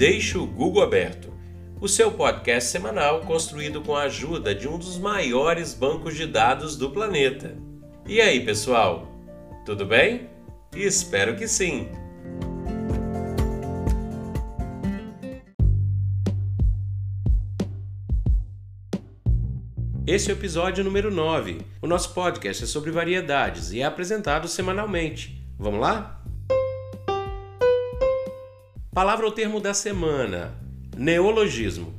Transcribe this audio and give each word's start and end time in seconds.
Deixe 0.00 0.38
o 0.38 0.46
Google 0.46 0.82
aberto, 0.82 1.30
o 1.78 1.86
seu 1.86 2.10
podcast 2.10 2.70
semanal 2.70 3.20
construído 3.20 3.82
com 3.82 3.94
a 3.94 4.04
ajuda 4.04 4.54
de 4.54 4.66
um 4.66 4.78
dos 4.78 4.96
maiores 4.96 5.74
bancos 5.74 6.16
de 6.16 6.26
dados 6.26 6.74
do 6.74 6.88
planeta. 6.90 7.54
E 8.06 8.18
aí, 8.18 8.42
pessoal? 8.42 9.06
Tudo 9.66 9.84
bem? 9.84 10.30
Espero 10.74 11.36
que 11.36 11.46
sim! 11.46 11.90
Esse 20.06 20.30
é 20.30 20.34
o 20.34 20.38
episódio 20.38 20.82
número 20.82 21.10
9. 21.10 21.58
O 21.82 21.86
nosso 21.86 22.14
podcast 22.14 22.64
é 22.64 22.66
sobre 22.66 22.90
variedades 22.90 23.70
e 23.70 23.82
é 23.82 23.84
apresentado 23.84 24.48
semanalmente. 24.48 25.46
Vamos 25.58 25.78
lá? 25.78 26.19
Palavra 28.92 29.24
ou 29.24 29.30
termo 29.30 29.60
da 29.60 29.72
semana: 29.72 30.52
neologismo. 30.96 31.94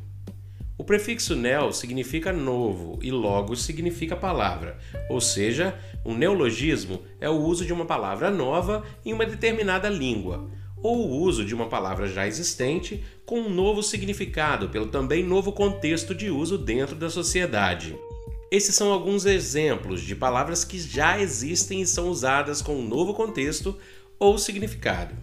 O 0.78 0.84
prefixo 0.84 1.38
neo 1.38 1.72
significa 1.72 2.34
novo 2.34 3.00
e 3.02 3.10
logos 3.10 3.64
significa 3.64 4.14
palavra, 4.14 4.78
ou 5.10 5.22
seja, 5.22 5.74
um 6.06 6.14
neologismo 6.14 7.02
é 7.22 7.30
o 7.30 7.40
uso 7.40 7.66
de 7.66 7.72
uma 7.72 7.86
palavra 7.86 8.30
nova 8.30 8.84
em 9.06 9.14
uma 9.14 9.26
determinada 9.26 9.88
língua, 9.88 10.50
ou 10.84 11.08
o 11.08 11.22
uso 11.22 11.46
de 11.46 11.56
uma 11.56 11.70
palavra 11.70 12.08
já 12.08 12.28
existente 12.28 13.02
com 13.26 13.40
um 13.40 13.50
novo 13.50 13.82
significado 13.82 14.68
pelo 14.68 14.88
também 14.88 15.24
novo 15.24 15.54
contexto 15.54 16.14
de 16.14 16.30
uso 16.30 16.58
dentro 16.58 16.98
da 16.98 17.10
sociedade. 17.10 17.98
Esses 18.52 18.76
são 18.76 18.92
alguns 18.92 19.26
exemplos 19.26 20.02
de 20.02 20.14
palavras 20.14 20.66
que 20.66 20.78
já 20.78 21.18
existem 21.22 21.82
e 21.82 21.88
são 21.88 22.10
usadas 22.10 22.62
com 22.62 22.76
um 22.76 22.86
novo 22.86 23.14
contexto 23.14 23.78
ou 24.20 24.38
significado. 24.38 25.16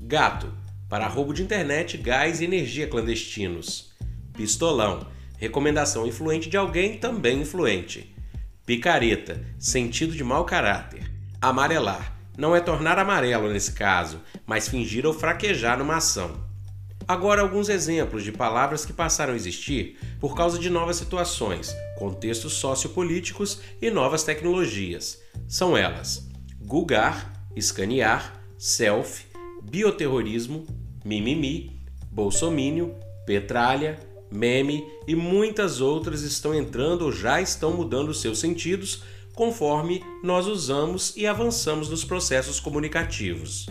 Gato 0.00 0.52
para 0.88 1.06
roubo 1.06 1.34
de 1.34 1.42
internet, 1.42 1.96
gás 1.96 2.40
e 2.40 2.44
energia 2.44 2.86
clandestinos. 2.86 3.92
Pistolão, 4.34 5.06
recomendação 5.36 6.06
influente 6.06 6.48
de 6.48 6.56
alguém 6.56 6.98
também 6.98 7.42
influente. 7.42 8.14
Picareta, 8.64 9.44
sentido 9.58 10.14
de 10.14 10.24
mau 10.24 10.44
caráter. 10.44 11.10
Amarelar, 11.40 12.16
não 12.36 12.54
é 12.54 12.60
tornar 12.60 12.98
amarelo 12.98 13.50
nesse 13.52 13.72
caso, 13.72 14.20
mas 14.46 14.68
fingir 14.68 15.04
ou 15.06 15.12
fraquejar 15.12 15.78
numa 15.78 15.96
ação. 15.96 16.48
Agora, 17.06 17.40
alguns 17.40 17.70
exemplos 17.70 18.22
de 18.22 18.30
palavras 18.30 18.84
que 18.84 18.92
passaram 18.92 19.32
a 19.32 19.36
existir 19.36 19.98
por 20.20 20.36
causa 20.36 20.58
de 20.58 20.68
novas 20.68 20.96
situações, 20.96 21.74
contextos 21.98 22.52
sociopolíticos 22.52 23.60
e 23.80 23.90
novas 23.90 24.24
tecnologias. 24.24 25.18
São 25.48 25.74
elas: 25.74 26.28
Gugar, 26.60 27.32
escanear, 27.56 28.38
selfie, 28.58 29.24
bioterrorismo, 29.62 30.66
mimimi, 31.04 31.80
bolsomínio, 32.10 32.94
petralha, 33.26 33.98
meme 34.30 34.84
e 35.06 35.14
muitas 35.14 35.80
outras 35.80 36.22
estão 36.22 36.54
entrando 36.54 37.02
ou 37.02 37.12
já 37.12 37.40
estão 37.40 37.72
mudando 37.72 38.14
seus 38.14 38.38
sentidos 38.38 39.02
conforme 39.34 40.02
nós 40.22 40.46
usamos 40.46 41.14
e 41.16 41.26
avançamos 41.26 41.88
nos 41.88 42.04
processos 42.04 42.58
comunicativos. 42.58 43.66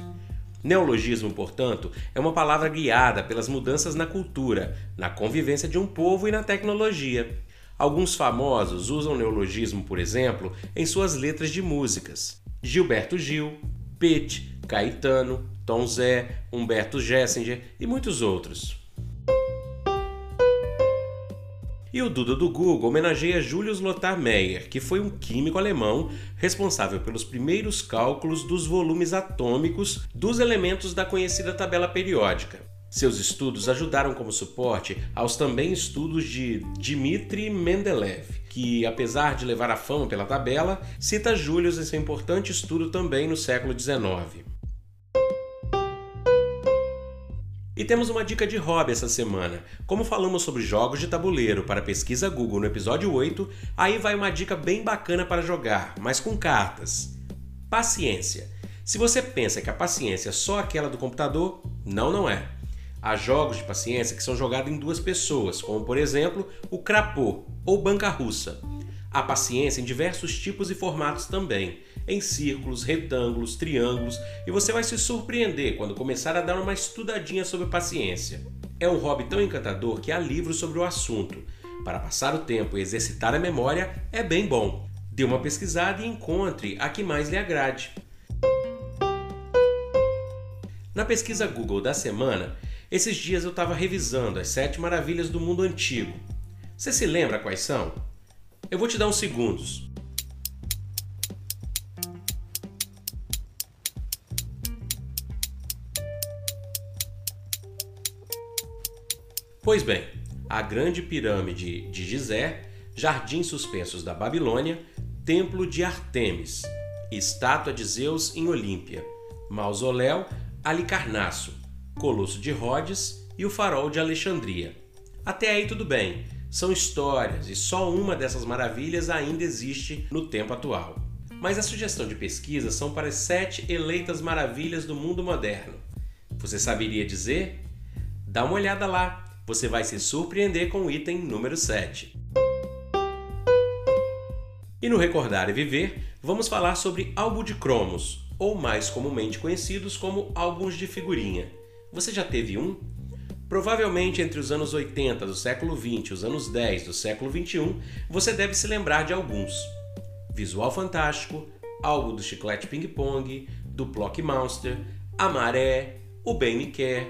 Neologismo, 0.63 1.31
portanto, 1.31 1.91
é 2.15 2.19
uma 2.19 2.33
palavra 2.33 2.69
guiada 2.69 3.23
pelas 3.23 3.47
mudanças 3.47 3.93
na 3.93 4.05
cultura, 4.05 4.77
na 4.97 5.09
convivência 5.09 5.67
de 5.67 5.77
um 5.77 5.85
povo 5.85 6.27
e 6.27 6.31
na 6.31 6.41
tecnologia. 6.41 7.39
Alguns 7.77 8.15
famosos 8.15 8.89
usam 8.89 9.15
neologismo, 9.15 9.83
por 9.83 9.99
exemplo, 9.99 10.51
em 10.75 10.85
suas 10.85 11.15
letras 11.15 11.51
de 11.51 11.61
músicas. 11.61 12.41
Gilberto 12.61 13.17
Gil, 13.17 13.59
Pete, 13.99 14.57
Caetano, 14.67 15.47
Tom 15.67 15.85
Zé, 15.85 16.43
Humberto 16.51 16.97
Gessinger 16.97 17.61
e 17.77 17.85
muitos 17.85 18.21
outros. 18.21 18.77
E 21.93 22.01
o 22.01 22.09
Duda 22.09 22.35
do 22.37 22.49
Google 22.49 22.87
homenageia 22.87 23.41
Julius 23.41 23.81
Lothar 23.81 24.17
Meyer, 24.17 24.69
que 24.69 24.79
foi 24.79 25.01
um 25.01 25.09
químico 25.09 25.57
alemão 25.57 26.09
responsável 26.37 27.01
pelos 27.01 27.25
primeiros 27.25 27.81
cálculos 27.81 28.43
dos 28.47 28.65
volumes 28.65 29.11
atômicos 29.11 30.07
dos 30.15 30.39
elementos 30.39 30.93
da 30.93 31.03
conhecida 31.03 31.53
tabela 31.53 31.89
periódica. 31.89 32.61
Seus 32.89 33.19
estudos 33.19 33.67
ajudaram 33.67 34.13
como 34.13 34.31
suporte 34.31 34.97
aos 35.13 35.35
também 35.35 35.73
estudos 35.73 36.23
de 36.23 36.59
Dmitri 36.79 37.49
Mendeleev, 37.49 38.25
que, 38.49 38.85
apesar 38.85 39.35
de 39.35 39.43
levar 39.43 39.69
a 39.69 39.75
fama 39.75 40.07
pela 40.07 40.25
tabela, 40.25 40.81
cita 40.97 41.35
Julius 41.35 41.77
em 41.77 41.83
seu 41.83 41.99
importante 41.99 42.53
estudo 42.53 42.89
também 42.89 43.27
no 43.27 43.35
século 43.35 43.77
XIX. 43.77 44.56
E 47.77 47.85
temos 47.85 48.09
uma 48.09 48.25
dica 48.25 48.47
de 48.47 48.57
hobby 48.57 48.91
essa 48.91 49.07
semana. 49.07 49.63
Como 49.85 50.03
falamos 50.03 50.41
sobre 50.41 50.63
jogos 50.63 50.99
de 50.99 51.05
tabuleiro 51.05 51.63
para 51.63 51.79
pesquisa 51.79 52.27
Google 52.27 52.59
no 52.59 52.65
episódio 52.65 53.13
8, 53.13 53.47
aí 53.77 53.99
vai 53.99 54.15
uma 54.15 54.31
dica 54.31 54.55
bem 54.55 54.83
bacana 54.83 55.23
para 55.23 55.43
jogar, 55.43 55.93
mas 55.99 56.19
com 56.19 56.35
cartas. 56.35 57.15
Paciência. 57.69 58.49
Se 58.83 58.97
você 58.97 59.21
pensa 59.21 59.61
que 59.61 59.69
a 59.69 59.73
paciência 59.73 60.29
é 60.29 60.31
só 60.31 60.57
aquela 60.57 60.89
do 60.89 60.97
computador, 60.97 61.61
não, 61.85 62.11
não 62.11 62.27
é. 62.27 62.49
Há 62.99 63.15
jogos 63.15 63.57
de 63.57 63.63
paciência 63.63 64.15
que 64.15 64.23
são 64.23 64.35
jogados 64.35 64.71
em 64.71 64.79
duas 64.79 64.99
pessoas, 64.99 65.61
como 65.61 65.85
por 65.85 65.99
exemplo 65.99 66.47
o 66.71 66.79
crapô 66.79 67.45
ou 67.63 67.79
banca 67.79 68.09
russa. 68.09 68.59
Há 69.09 69.23
paciência 69.23 69.81
em 69.81 69.85
diversos 69.85 70.37
tipos 70.37 70.69
e 70.69 70.75
formatos 70.75 71.25
também, 71.25 71.79
em 72.07 72.19
círculos, 72.19 72.83
retângulos, 72.83 73.55
triângulos, 73.55 74.19
e 74.45 74.51
você 74.51 74.71
vai 74.71 74.83
se 74.83 74.97
surpreender 74.97 75.77
quando 75.77 75.95
começar 75.95 76.35
a 76.35 76.41
dar 76.41 76.59
uma 76.59 76.73
estudadinha 76.73 77.45
sobre 77.45 77.67
paciência. 77.67 78.45
É 78.79 78.87
um 78.87 78.97
hobby 78.97 79.23
tão 79.25 79.41
encantador 79.41 79.99
que 79.99 80.11
há 80.11 80.19
livros 80.19 80.57
sobre 80.57 80.77
o 80.77 80.83
assunto. 80.83 81.41
Para 81.83 81.99
passar 81.99 82.35
o 82.35 82.39
tempo 82.39 82.77
e 82.77 82.81
exercitar 82.81 83.33
a 83.33 83.39
memória 83.39 84.03
é 84.11 84.21
bem 84.21 84.45
bom. 84.45 84.87
Dê 85.11 85.23
uma 85.23 85.39
pesquisada 85.39 86.03
e 86.03 86.07
encontre 86.07 86.77
a 86.79 86.89
que 86.89 87.01
mais 87.01 87.29
lhe 87.29 87.37
agrade. 87.37 87.91
Na 90.93 91.05
pesquisa 91.05 91.47
Google 91.47 91.81
da 91.81 91.93
semana, 91.93 92.57
esses 92.91 93.15
dias 93.15 93.43
eu 93.43 93.51
estava 93.51 93.73
revisando 93.73 94.39
as 94.39 94.49
sete 94.49 94.79
maravilhas 94.81 95.29
do 95.29 95.39
mundo 95.39 95.63
antigo. 95.63 96.13
Você 96.77 96.91
se 96.91 97.05
lembra 97.05 97.39
quais 97.39 97.61
são? 97.61 98.06
Eu 98.69 98.77
vou 98.77 98.87
te 98.87 98.97
dar 98.97 99.07
uns 99.07 99.15
segundos. 99.15 99.89
Pois 109.63 109.83
bem, 109.83 110.03
a 110.49 110.61
Grande 110.61 111.01
Pirâmide 111.01 111.89
de 111.89 112.05
Gizé, 112.05 112.69
Jardins 112.95 113.47
Suspensos 113.47 114.03
da 114.03 114.13
Babilônia, 114.13 114.85
Templo 115.25 115.65
de 115.65 115.83
Artemis, 115.83 116.63
Estátua 117.11 117.71
de 117.71 117.85
Zeus 117.85 118.35
em 118.35 118.47
Olímpia, 118.47 119.05
Mausoléu 119.49 120.25
Alicarnasso, 120.61 121.53
Colosso 121.97 122.39
de 122.39 122.51
Rhodes 122.51 123.25
e 123.37 123.45
o 123.45 123.49
Farol 123.49 123.89
de 123.89 123.99
Alexandria. 123.99 124.75
Até 125.25 125.51
aí 125.51 125.67
tudo 125.67 125.85
bem, 125.85 126.25
são 126.49 126.71
histórias 126.71 127.49
e 127.49 127.55
só 127.55 127.91
uma 127.91 128.15
dessas 128.15 128.45
maravilhas 128.45 129.09
ainda 129.09 129.43
existe 129.43 130.07
no 130.11 130.27
tempo 130.27 130.53
atual. 130.53 130.97
Mas 131.41 131.57
a 131.57 131.61
sugestão 131.61 132.07
de 132.07 132.15
pesquisa 132.15 132.71
são 132.71 132.93
para 132.93 133.07
as 133.07 133.15
sete 133.15 133.71
eleitas 133.71 134.21
maravilhas 134.21 134.85
do 134.85 134.95
mundo 134.95 135.23
moderno. 135.23 135.75
Você 136.37 136.57
saberia 136.57 137.05
dizer? 137.05 137.63
Dá 138.27 138.43
uma 138.43 138.53
olhada 138.53 138.85
lá, 138.85 139.41
você 139.45 139.67
vai 139.67 139.83
se 139.83 139.99
surpreender 139.99 140.69
com 140.69 140.81
o 140.81 140.91
item 140.91 141.19
número 141.19 141.55
7. 141.55 142.15
E 144.81 144.89
no 144.89 144.97
Recordar 144.97 145.49
e 145.49 145.53
Viver, 145.53 146.03
vamos 146.21 146.47
falar 146.47 146.75
sobre 146.75 147.11
álbum 147.15 147.43
de 147.43 147.55
cromos, 147.55 148.27
ou 148.37 148.55
mais 148.55 148.89
comumente 148.89 149.39
conhecidos 149.39 149.97
como 149.97 150.31
álbuns 150.35 150.75
de 150.75 150.85
figurinha. 150.85 151.51
Você 151.91 152.11
já 152.11 152.23
teve 152.23 152.57
um? 152.57 152.77
Provavelmente 153.49 154.21
entre 154.21 154.39
os 154.39 154.51
anos 154.51 154.73
80 154.73 155.25
do 155.25 155.33
século 155.33 155.73
20 155.73 156.09
e 156.09 156.13
os 156.13 156.23
anos 156.23 156.49
10 156.49 156.83
do 156.83 156.93
século 156.93 157.31
21, 157.31 157.79
você 158.09 158.33
deve 158.33 158.53
se 158.53 158.67
lembrar 158.67 159.03
de 159.03 159.13
alguns. 159.13 159.53
Visual 160.35 160.69
Fantástico, 160.69 161.47
álbum 161.81 162.13
do 162.13 162.21
Chiclete 162.21 162.67
Ping 162.67 162.85
Pong, 162.89 163.47
do 163.65 163.85
Block 163.85 164.21
Monster, 164.21 164.77
A 165.17 165.29
Maré, 165.29 166.01
O 166.25 166.33
Bem 166.33 166.57
Me 166.57 166.67
Quer, 166.67 167.09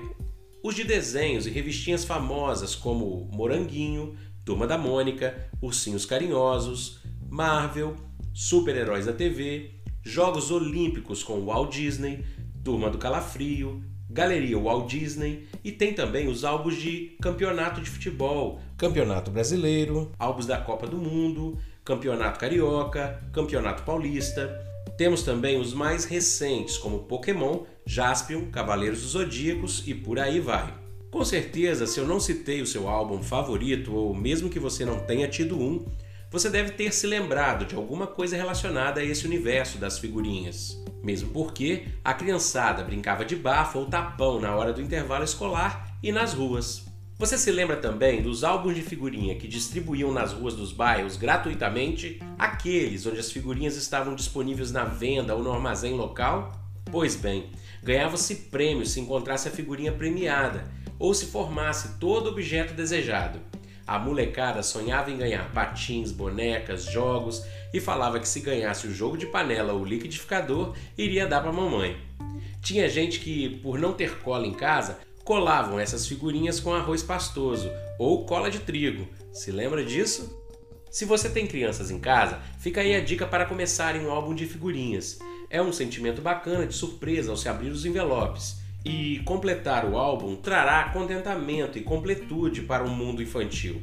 os 0.64 0.76
de 0.76 0.84
desenhos 0.84 1.48
e 1.48 1.50
revistinhas 1.50 2.06
famosas 2.06 2.76
como 2.76 3.28
Moranguinho, 3.32 4.16
Turma 4.46 4.68
da 4.68 4.78
Mônica, 4.78 5.50
Ursinhos 5.60 6.06
Carinhosos, 6.06 7.00
Marvel, 7.30 7.96
Super-Heróis 8.32 9.08
da 9.08 9.14
TV, 9.14 9.82
Jogos 10.04 10.52
Olímpicos 10.52 11.24
com 11.24 11.44
Walt 11.46 11.74
Disney, 11.74 12.24
Turma 12.64 12.92
do 12.92 13.00
Calafrio, 13.00 13.84
Galeria 14.18 14.58
Walt 14.58 14.90
Disney 14.90 15.48
e 15.64 15.72
tem 15.72 15.94
também 15.94 16.28
os 16.28 16.44
álbuns 16.44 16.76
de 16.76 17.16
campeonato 17.22 17.80
de 17.80 17.88
futebol, 17.88 18.60
Campeonato 18.76 19.30
Brasileiro, 19.30 20.12
álbuns 20.18 20.48
da 20.48 20.58
Copa 20.58 20.88
do 20.88 20.98
Mundo, 20.98 21.56
Campeonato 21.86 22.40
Carioca, 22.40 23.22
Campeonato 23.32 23.84
Paulista. 23.84 24.60
Temos 24.98 25.22
também 25.22 25.62
os 25.62 25.72
mais 25.72 26.04
recentes, 26.06 26.80
como 26.80 27.04
Pokémon, 27.04 27.60
Jaspion, 27.86 28.48
Cavaleiros 28.52 29.02
dos 29.02 29.12
Zodíacos 29.12 29.84
e 29.86 29.94
por 29.94 30.18
aí 30.18 30.40
vai. 30.40 30.74
Com 31.12 31.24
certeza, 31.24 31.86
se 31.86 32.00
eu 32.00 32.08
não 32.08 32.20
citei 32.20 32.60
o 32.60 32.66
seu 32.66 32.88
álbum 32.88 33.22
favorito, 33.22 33.94
ou 33.94 34.16
mesmo 34.16 34.50
que 34.50 34.60
você 34.60 34.84
não 34.84 34.98
tenha 34.98 35.28
tido 35.28 35.62
um, 35.62 35.86
você 36.30 36.50
deve 36.50 36.72
ter 36.72 36.94
se 36.94 37.08
lembrado 37.08 37.66
de 37.66 37.76
alguma 37.76 38.06
coisa 38.06 38.36
relacionada 38.36 39.00
a 39.00 39.04
esse 39.04 39.26
universo 39.26 39.78
das 39.78 39.98
figurinhas. 39.98 40.78
Mesmo 41.02 41.30
porque 41.32 41.86
a 42.04 42.14
criançada 42.14 42.84
brincava 42.84 43.24
de 43.24 43.36
bafo 43.36 43.80
ou 43.80 43.86
tapão 43.86 44.40
na 44.40 44.54
hora 44.54 44.74
do 44.74 44.82
intervalo 44.82 45.24
escolar 45.24 45.98
e 46.04 46.12
nas 46.12 46.34
ruas. 46.34 46.86
Você 47.18 47.38
se 47.38 47.50
lembra 47.52 47.78
também 47.78 48.22
dos 48.22 48.44
álbuns 48.44 48.76
de 48.76 48.82
figurinha 48.82 49.36
que 49.36 49.48
distribuíam 49.48 50.12
nas 50.12 50.34
ruas 50.34 50.54
dos 50.54 50.72
bairros 50.72 51.18
gratuitamente? 51.18 52.22
Aqueles 52.38 53.06
onde 53.08 53.20
as 53.20 53.32
figurinhas 53.32 53.76
estavam 53.76 54.14
disponíveis 54.14 54.72
na 54.72 54.84
venda 54.84 55.34
ou 55.34 55.42
no 55.42 55.52
armazém 55.52 55.96
local? 55.96 56.52
Pois 56.92 57.16
bem, 57.16 57.50
ganhava-se 57.82 58.36
prêmio 58.52 58.86
se 58.86 59.00
encontrasse 59.00 59.48
a 59.48 59.52
figurinha 59.52 59.92
premiada 59.92 60.66
ou 61.00 61.14
se 61.14 61.28
formasse 61.28 61.98
todo 62.00 62.30
objeto 62.30 62.74
desejado. 62.74 63.40
A 63.88 63.98
molecada 63.98 64.62
sonhava 64.62 65.10
em 65.10 65.18
ganhar 65.18 65.50
patins, 65.54 66.12
bonecas, 66.12 66.84
jogos 66.84 67.46
e 67.74 67.80
falava 67.80 68.20
que 68.20 68.28
se 68.28 68.42
ganhasse 68.42 68.86
o 68.86 68.94
jogo 68.94 69.18
de 69.18 69.26
panela 69.28 69.72
ou 69.72 69.86
liquidificador, 69.86 70.76
iria 70.98 71.26
dar 71.26 71.40
para 71.40 71.54
mamãe. 71.54 71.96
Tinha 72.62 72.90
gente 72.90 73.22
que, 73.22 73.62
por 73.62 73.80
não 73.80 73.94
ter 73.94 74.20
cola 74.20 74.46
em 74.46 74.54
casa, 74.54 75.00
colavam 75.24 75.80
essas 75.80 76.06
figurinhas 76.06 76.60
com 76.60 76.74
arroz 76.74 77.02
pastoso 77.02 77.72
ou 77.98 78.26
cola 78.26 78.52
de 78.52 78.60
trigo. 78.60 79.08
Se 79.32 79.52
lembra 79.52 79.86
disso? 79.86 80.38
Se 80.92 81.06
você 81.06 81.30
tem 81.30 81.48
crianças 81.48 81.90
em 81.90 82.00
casa, 82.00 82.42
fica 82.60 82.82
aí 82.82 82.94
a 82.94 83.00
dica 83.00 83.26
para 83.26 83.46
começarem 83.46 84.06
um 84.06 84.12
álbum 84.12 84.36
de 84.36 84.46
figurinhas. 84.46 85.20
É 85.50 85.62
um 85.62 85.72
sentimento 85.72 86.22
bacana 86.22 86.68
de 86.68 86.74
surpresa 86.74 87.32
ao 87.32 87.38
se 87.38 87.48
abrir 87.48 87.70
os 87.70 87.86
envelopes. 87.86 88.58
E 88.90 89.20
completar 89.26 89.84
o 89.84 89.98
álbum 89.98 90.38
trará 90.38 90.86
contentamento 90.92 91.78
e 91.78 91.82
completude 91.82 92.62
para 92.62 92.86
o 92.86 92.90
mundo 92.90 93.22
infantil. 93.22 93.82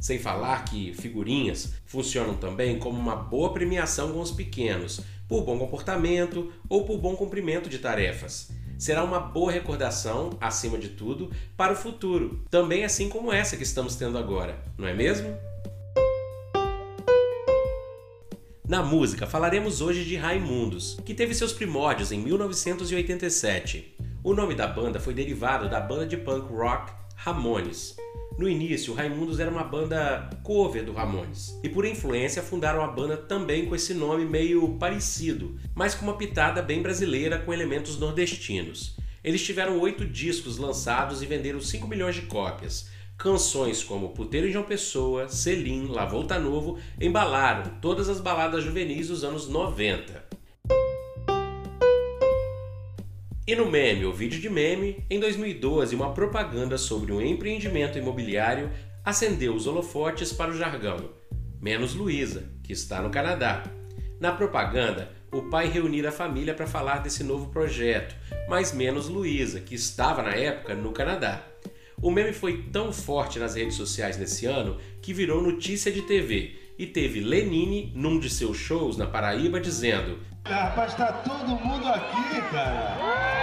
Sem 0.00 0.18
falar 0.18 0.64
que 0.64 0.94
figurinhas 0.94 1.74
funcionam 1.84 2.34
também 2.34 2.78
como 2.78 2.98
uma 2.98 3.14
boa 3.14 3.52
premiação 3.52 4.10
com 4.10 4.20
os 4.20 4.30
pequenos, 4.30 5.02
por 5.28 5.44
bom 5.44 5.58
comportamento 5.58 6.50
ou 6.66 6.86
por 6.86 6.96
bom 6.96 7.14
cumprimento 7.14 7.68
de 7.68 7.78
tarefas. 7.78 8.50
Será 8.78 9.04
uma 9.04 9.20
boa 9.20 9.52
recordação, 9.52 10.30
acima 10.40 10.78
de 10.78 10.88
tudo, 10.88 11.30
para 11.54 11.74
o 11.74 11.76
futuro, 11.76 12.42
também 12.50 12.84
assim 12.84 13.10
como 13.10 13.30
essa 13.30 13.54
que 13.54 13.62
estamos 13.62 13.96
tendo 13.96 14.16
agora, 14.16 14.64
não 14.78 14.88
é 14.88 14.94
mesmo? 14.94 15.36
Na 18.72 18.82
música, 18.82 19.26
falaremos 19.26 19.82
hoje 19.82 20.02
de 20.02 20.16
Raimundos, 20.16 20.96
que 21.04 21.12
teve 21.12 21.34
seus 21.34 21.52
primórdios 21.52 22.10
em 22.10 22.18
1987. 22.18 23.91
O 24.24 24.34
nome 24.34 24.54
da 24.54 24.68
banda 24.68 25.00
foi 25.00 25.12
derivado 25.12 25.68
da 25.68 25.80
banda 25.80 26.06
de 26.06 26.16
punk 26.16 26.52
rock 26.52 26.92
Ramones. 27.16 27.96
No 28.38 28.48
início, 28.48 28.94
Raimundos 28.94 29.40
era 29.40 29.50
uma 29.50 29.64
banda 29.64 30.30
cover 30.44 30.84
do 30.84 30.92
Ramones, 30.92 31.58
e 31.60 31.68
por 31.68 31.84
influência 31.84 32.40
fundaram 32.40 32.84
a 32.84 32.86
banda 32.86 33.16
também 33.16 33.66
com 33.66 33.74
esse 33.74 33.92
nome 33.92 34.24
meio 34.24 34.76
parecido, 34.78 35.58
mas 35.74 35.96
com 35.96 36.04
uma 36.04 36.16
pitada 36.16 36.62
bem 36.62 36.80
brasileira 36.80 37.40
com 37.40 37.52
elementos 37.52 37.98
nordestinos. 37.98 38.96
Eles 39.24 39.42
tiveram 39.42 39.80
oito 39.80 40.06
discos 40.06 40.56
lançados 40.56 41.20
e 41.20 41.26
venderam 41.26 41.60
5 41.60 41.88
milhões 41.88 42.14
de 42.14 42.22
cópias. 42.22 42.88
Canções 43.18 43.82
como 43.82 44.10
Puteiro 44.10 44.46
em 44.46 44.52
João 44.52 44.64
Pessoa, 44.64 45.28
Selim, 45.28 45.88
La 45.88 46.04
Volta 46.04 46.38
Novo 46.38 46.78
embalaram 47.00 47.72
todas 47.80 48.08
as 48.08 48.20
baladas 48.20 48.62
juvenis 48.62 49.08
dos 49.08 49.24
anos 49.24 49.48
90. 49.48 50.41
E 53.52 53.54
no 53.54 53.70
meme, 53.70 54.06
ou 54.06 54.14
vídeo 54.14 54.40
de 54.40 54.48
meme, 54.48 55.04
em 55.10 55.20
2012, 55.20 55.94
uma 55.94 56.14
propaganda 56.14 56.78
sobre 56.78 57.12
um 57.12 57.20
empreendimento 57.20 57.98
imobiliário 57.98 58.70
acendeu 59.04 59.54
os 59.54 59.66
holofotes 59.66 60.32
para 60.32 60.50
o 60.50 60.56
jargão, 60.56 61.10
menos 61.60 61.92
Luísa, 61.92 62.44
que 62.62 62.72
está 62.72 63.02
no 63.02 63.10
Canadá. 63.10 63.62
Na 64.18 64.32
propaganda, 64.32 65.12
o 65.30 65.42
pai 65.42 65.68
reunira 65.68 66.08
a 66.08 66.12
família 66.12 66.54
para 66.54 66.66
falar 66.66 67.00
desse 67.00 67.22
novo 67.22 67.50
projeto, 67.50 68.16
mas 68.48 68.72
menos 68.72 69.06
Luísa, 69.06 69.60
que 69.60 69.74
estava 69.74 70.22
na 70.22 70.32
época 70.32 70.74
no 70.74 70.90
Canadá. 70.90 71.44
O 72.00 72.10
meme 72.10 72.32
foi 72.32 72.62
tão 72.72 72.90
forte 72.90 73.38
nas 73.38 73.54
redes 73.54 73.74
sociais 73.76 74.16
nesse 74.16 74.46
ano 74.46 74.78
que 75.02 75.12
virou 75.12 75.42
notícia 75.42 75.92
de 75.92 76.00
TV 76.00 76.56
e 76.78 76.86
teve 76.86 77.20
Lenine 77.20 77.92
num 77.94 78.18
de 78.18 78.30
seus 78.30 78.56
shows 78.56 78.96
na 78.96 79.06
Paraíba 79.06 79.60
dizendo: 79.60 80.20
Rapaz, 80.46 80.94
tá 80.94 81.12
todo 81.12 81.48
mundo 81.48 81.86
aqui, 81.86 82.40
cara. 82.50 83.41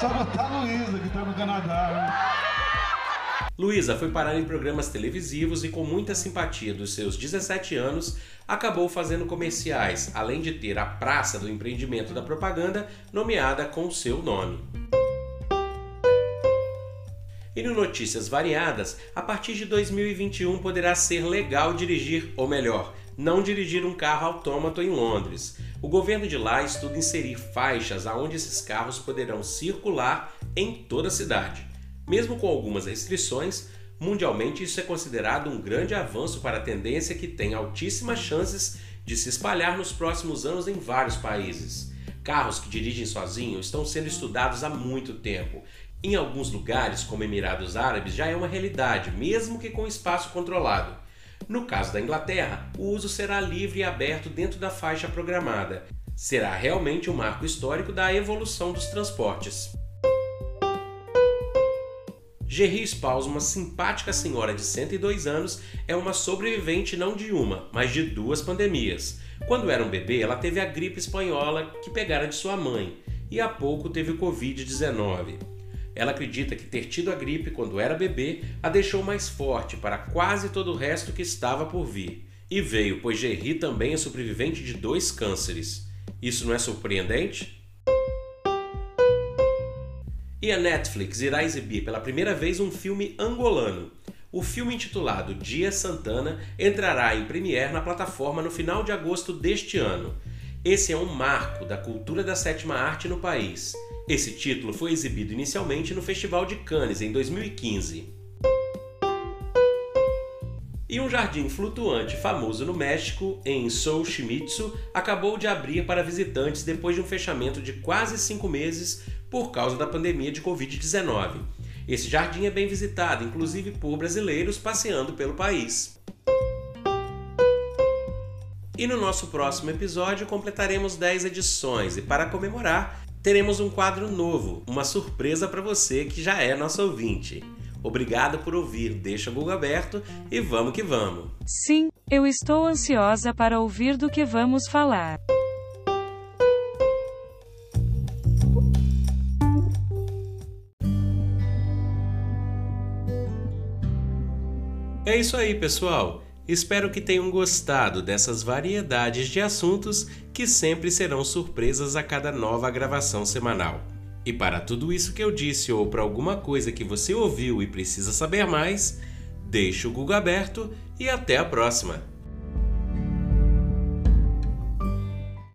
Só 0.00 0.08
botar 0.08 0.44
a 0.44 0.60
Luísa 0.62 0.96
que 0.96 1.08
tá 1.08 1.24
no 1.24 1.34
Canadá. 1.34 1.90
Né? 1.90 3.48
Luísa 3.58 3.96
foi 3.96 4.12
parar 4.12 4.38
em 4.38 4.44
programas 4.44 4.90
televisivos 4.90 5.64
e, 5.64 5.70
com 5.70 5.82
muita 5.82 6.14
simpatia 6.14 6.72
dos 6.72 6.94
seus 6.94 7.16
17 7.16 7.74
anos, 7.74 8.16
acabou 8.46 8.88
fazendo 8.88 9.26
comerciais, 9.26 10.12
além 10.14 10.40
de 10.40 10.52
ter 10.52 10.78
a 10.78 10.86
praça 10.86 11.40
do 11.40 11.48
empreendimento 11.48 12.14
da 12.14 12.22
propaganda 12.22 12.86
nomeada 13.12 13.64
com 13.64 13.90
seu 13.90 14.22
nome. 14.22 14.60
E 17.56 17.62
no 17.64 17.74
Notícias 17.74 18.28
Variadas, 18.28 18.98
a 19.16 19.20
partir 19.20 19.54
de 19.54 19.64
2021 19.64 20.58
poderá 20.58 20.94
ser 20.94 21.26
legal 21.26 21.74
dirigir, 21.74 22.32
ou 22.36 22.46
melhor, 22.46 22.94
não 23.16 23.42
dirigir 23.42 23.84
um 23.84 23.94
carro 23.94 24.28
autômato 24.28 24.80
em 24.80 24.90
Londres. 24.90 25.58
O 25.80 25.86
governo 25.86 26.26
de 26.26 26.36
lá 26.36 26.64
estuda 26.64 26.98
inserir 26.98 27.36
faixas 27.36 28.04
aonde 28.04 28.34
esses 28.34 28.60
carros 28.60 28.98
poderão 28.98 29.44
circular 29.44 30.34
em 30.56 30.74
toda 30.74 31.06
a 31.06 31.10
cidade. 31.10 31.64
Mesmo 32.08 32.36
com 32.36 32.48
algumas 32.48 32.86
restrições, 32.86 33.68
mundialmente 34.00 34.64
isso 34.64 34.80
é 34.80 34.82
considerado 34.82 35.48
um 35.48 35.60
grande 35.60 35.94
avanço 35.94 36.40
para 36.40 36.56
a 36.56 36.62
tendência 36.62 37.14
que 37.14 37.28
tem 37.28 37.54
altíssimas 37.54 38.18
chances 38.18 38.78
de 39.04 39.16
se 39.16 39.28
espalhar 39.28 39.78
nos 39.78 39.92
próximos 39.92 40.44
anos 40.44 40.66
em 40.66 40.74
vários 40.74 41.14
países. 41.14 41.92
Carros 42.24 42.58
que 42.58 42.68
dirigem 42.68 43.06
sozinhos 43.06 43.66
estão 43.66 43.86
sendo 43.86 44.08
estudados 44.08 44.64
há 44.64 44.68
muito 44.68 45.14
tempo. 45.14 45.62
Em 46.02 46.16
alguns 46.16 46.50
lugares, 46.50 47.04
como 47.04 47.22
Emirados 47.22 47.76
Árabes, 47.76 48.14
já 48.14 48.26
é 48.26 48.34
uma 48.34 48.48
realidade, 48.48 49.12
mesmo 49.12 49.60
que 49.60 49.70
com 49.70 49.86
espaço 49.86 50.30
controlado. 50.30 51.07
No 51.48 51.64
caso 51.64 51.94
da 51.94 52.00
Inglaterra, 52.00 52.70
o 52.76 52.90
uso 52.90 53.08
será 53.08 53.40
livre 53.40 53.80
e 53.80 53.82
aberto 53.82 54.28
dentro 54.28 54.58
da 54.58 54.68
faixa 54.68 55.08
programada. 55.08 55.86
Será 56.14 56.54
realmente 56.54 57.08
um 57.08 57.14
marco 57.14 57.46
histórico 57.46 57.90
da 57.90 58.12
evolução 58.12 58.70
dos 58.70 58.86
transportes. 58.88 59.72
Gerry 62.46 62.86
Spaus, 62.86 63.24
uma 63.24 63.40
simpática 63.40 64.12
senhora 64.12 64.52
de 64.52 64.60
102 64.60 65.26
anos, 65.26 65.62
é 65.86 65.96
uma 65.96 66.12
sobrevivente 66.12 66.98
não 66.98 67.16
de 67.16 67.32
uma, 67.32 67.70
mas 67.72 67.92
de 67.92 68.02
duas 68.02 68.42
pandemias. 68.42 69.18
Quando 69.46 69.70
era 69.70 69.82
um 69.82 69.88
bebê, 69.88 70.20
ela 70.20 70.36
teve 70.36 70.60
a 70.60 70.66
gripe 70.66 70.98
espanhola 70.98 71.72
que 71.82 71.90
pegara 71.90 72.28
de 72.28 72.34
sua 72.34 72.58
mãe, 72.58 73.02
e 73.30 73.40
há 73.40 73.48
pouco 73.48 73.88
teve 73.88 74.10
o 74.10 74.18
Covid-19. 74.18 75.57
Ela 75.98 76.12
acredita 76.12 76.54
que 76.54 76.62
ter 76.62 76.84
tido 76.84 77.10
a 77.10 77.16
gripe 77.16 77.50
quando 77.50 77.80
era 77.80 77.92
bebê 77.92 78.42
a 78.62 78.68
deixou 78.68 79.02
mais 79.02 79.28
forte 79.28 79.76
para 79.76 79.98
quase 79.98 80.50
todo 80.50 80.70
o 80.70 80.76
resto 80.76 81.12
que 81.12 81.22
estava 81.22 81.66
por 81.66 81.84
vir. 81.84 82.24
E 82.48 82.60
veio, 82.60 83.00
pois 83.00 83.18
Gerry 83.18 83.54
também 83.54 83.94
é 83.94 83.96
sobrevivente 83.96 84.62
de 84.62 84.74
dois 84.74 85.10
cânceres. 85.10 85.88
Isso 86.22 86.46
não 86.46 86.54
é 86.54 86.58
surpreendente? 86.58 87.60
E 90.40 90.52
a 90.52 90.56
Netflix 90.56 91.20
irá 91.20 91.42
exibir 91.42 91.84
pela 91.84 91.98
primeira 91.98 92.32
vez 92.32 92.60
um 92.60 92.70
filme 92.70 93.16
angolano. 93.18 93.90
O 94.30 94.40
filme 94.40 94.76
intitulado 94.76 95.34
Dia 95.34 95.72
Santana 95.72 96.38
entrará 96.56 97.16
em 97.16 97.24
premiere 97.24 97.72
na 97.72 97.80
plataforma 97.80 98.40
no 98.40 98.52
final 98.52 98.84
de 98.84 98.92
agosto 98.92 99.32
deste 99.32 99.78
ano. 99.78 100.14
Esse 100.64 100.92
é 100.92 100.96
um 100.96 101.04
marco 101.04 101.64
da 101.64 101.76
cultura 101.76 102.24
da 102.24 102.34
sétima 102.34 102.74
arte 102.74 103.06
no 103.06 103.18
país. 103.18 103.74
Esse 104.08 104.32
título 104.32 104.72
foi 104.72 104.90
exibido 104.90 105.32
inicialmente 105.32 105.94
no 105.94 106.02
Festival 106.02 106.44
de 106.44 106.56
Cannes 106.56 107.00
em 107.00 107.12
2015. 107.12 108.12
E 110.88 111.00
um 111.00 111.08
jardim 111.08 111.48
flutuante 111.48 112.16
famoso 112.16 112.66
no 112.66 112.74
México, 112.74 113.40
em 113.44 113.70
Xochimilco, 113.70 114.76
acabou 114.92 115.38
de 115.38 115.46
abrir 115.46 115.86
para 115.86 116.02
visitantes 116.02 116.64
depois 116.64 116.96
de 116.96 117.02
um 117.02 117.06
fechamento 117.06 117.62
de 117.62 117.74
quase 117.74 118.18
cinco 118.18 118.48
meses 118.48 119.04
por 119.30 119.52
causa 119.52 119.76
da 119.76 119.86
pandemia 119.86 120.32
de 120.32 120.42
Covid-19. 120.42 121.40
Esse 121.86 122.08
jardim 122.08 122.46
é 122.46 122.50
bem 122.50 122.66
visitado, 122.66 123.22
inclusive 123.22 123.70
por 123.70 123.96
brasileiros 123.96 124.58
passeando 124.58 125.12
pelo 125.12 125.34
país. 125.34 125.98
E 128.78 128.86
no 128.86 128.96
nosso 128.96 129.26
próximo 129.26 129.70
episódio 129.70 130.24
completaremos 130.24 130.94
10 130.94 131.24
edições, 131.24 131.96
e 131.96 132.02
para 132.02 132.26
comemorar, 132.26 133.04
teremos 133.20 133.58
um 133.58 133.68
quadro 133.68 134.08
novo, 134.08 134.62
uma 134.68 134.84
surpresa 134.84 135.48
para 135.48 135.60
você 135.60 136.04
que 136.04 136.22
já 136.22 136.40
é 136.40 136.54
nosso 136.54 136.80
ouvinte. 136.82 137.42
Obrigado 137.82 138.38
por 138.38 138.54
ouvir, 138.54 138.94
deixa 138.94 139.30
o 139.30 139.34
Google 139.34 139.54
aberto 139.54 140.00
e 140.30 140.40
vamos 140.40 140.72
que 140.72 140.84
vamos. 140.84 141.28
Sim, 141.44 141.88
eu 142.08 142.24
estou 142.24 142.66
ansiosa 142.66 143.34
para 143.34 143.58
ouvir 143.58 143.96
do 143.96 144.08
que 144.08 144.24
vamos 144.24 144.68
falar. 144.68 145.18
É 155.04 155.16
isso 155.16 155.36
aí, 155.36 155.56
pessoal. 155.56 156.27
Espero 156.48 156.90
que 156.90 157.00
tenham 157.00 157.30
gostado 157.30 158.00
dessas 158.00 158.42
variedades 158.42 159.28
de 159.28 159.38
assuntos 159.38 160.08
que 160.32 160.46
sempre 160.46 160.90
serão 160.90 161.22
surpresas 161.22 161.94
a 161.94 162.02
cada 162.02 162.32
nova 162.32 162.70
gravação 162.70 163.26
semanal. 163.26 163.86
E 164.24 164.32
para 164.32 164.58
tudo 164.58 164.90
isso 164.90 165.12
que 165.12 165.22
eu 165.22 165.30
disse 165.30 165.70
ou 165.70 165.86
para 165.88 166.00
alguma 166.00 166.38
coisa 166.38 166.72
que 166.72 166.82
você 166.82 167.12
ouviu 167.12 167.62
e 167.62 167.66
precisa 167.66 168.12
saber 168.12 168.46
mais, 168.46 168.98
deixe 169.44 169.86
o 169.86 169.92
Google 169.92 170.16
aberto 170.16 170.72
e 170.98 171.08
até 171.08 171.36
a 171.36 171.44
próxima! 171.44 172.17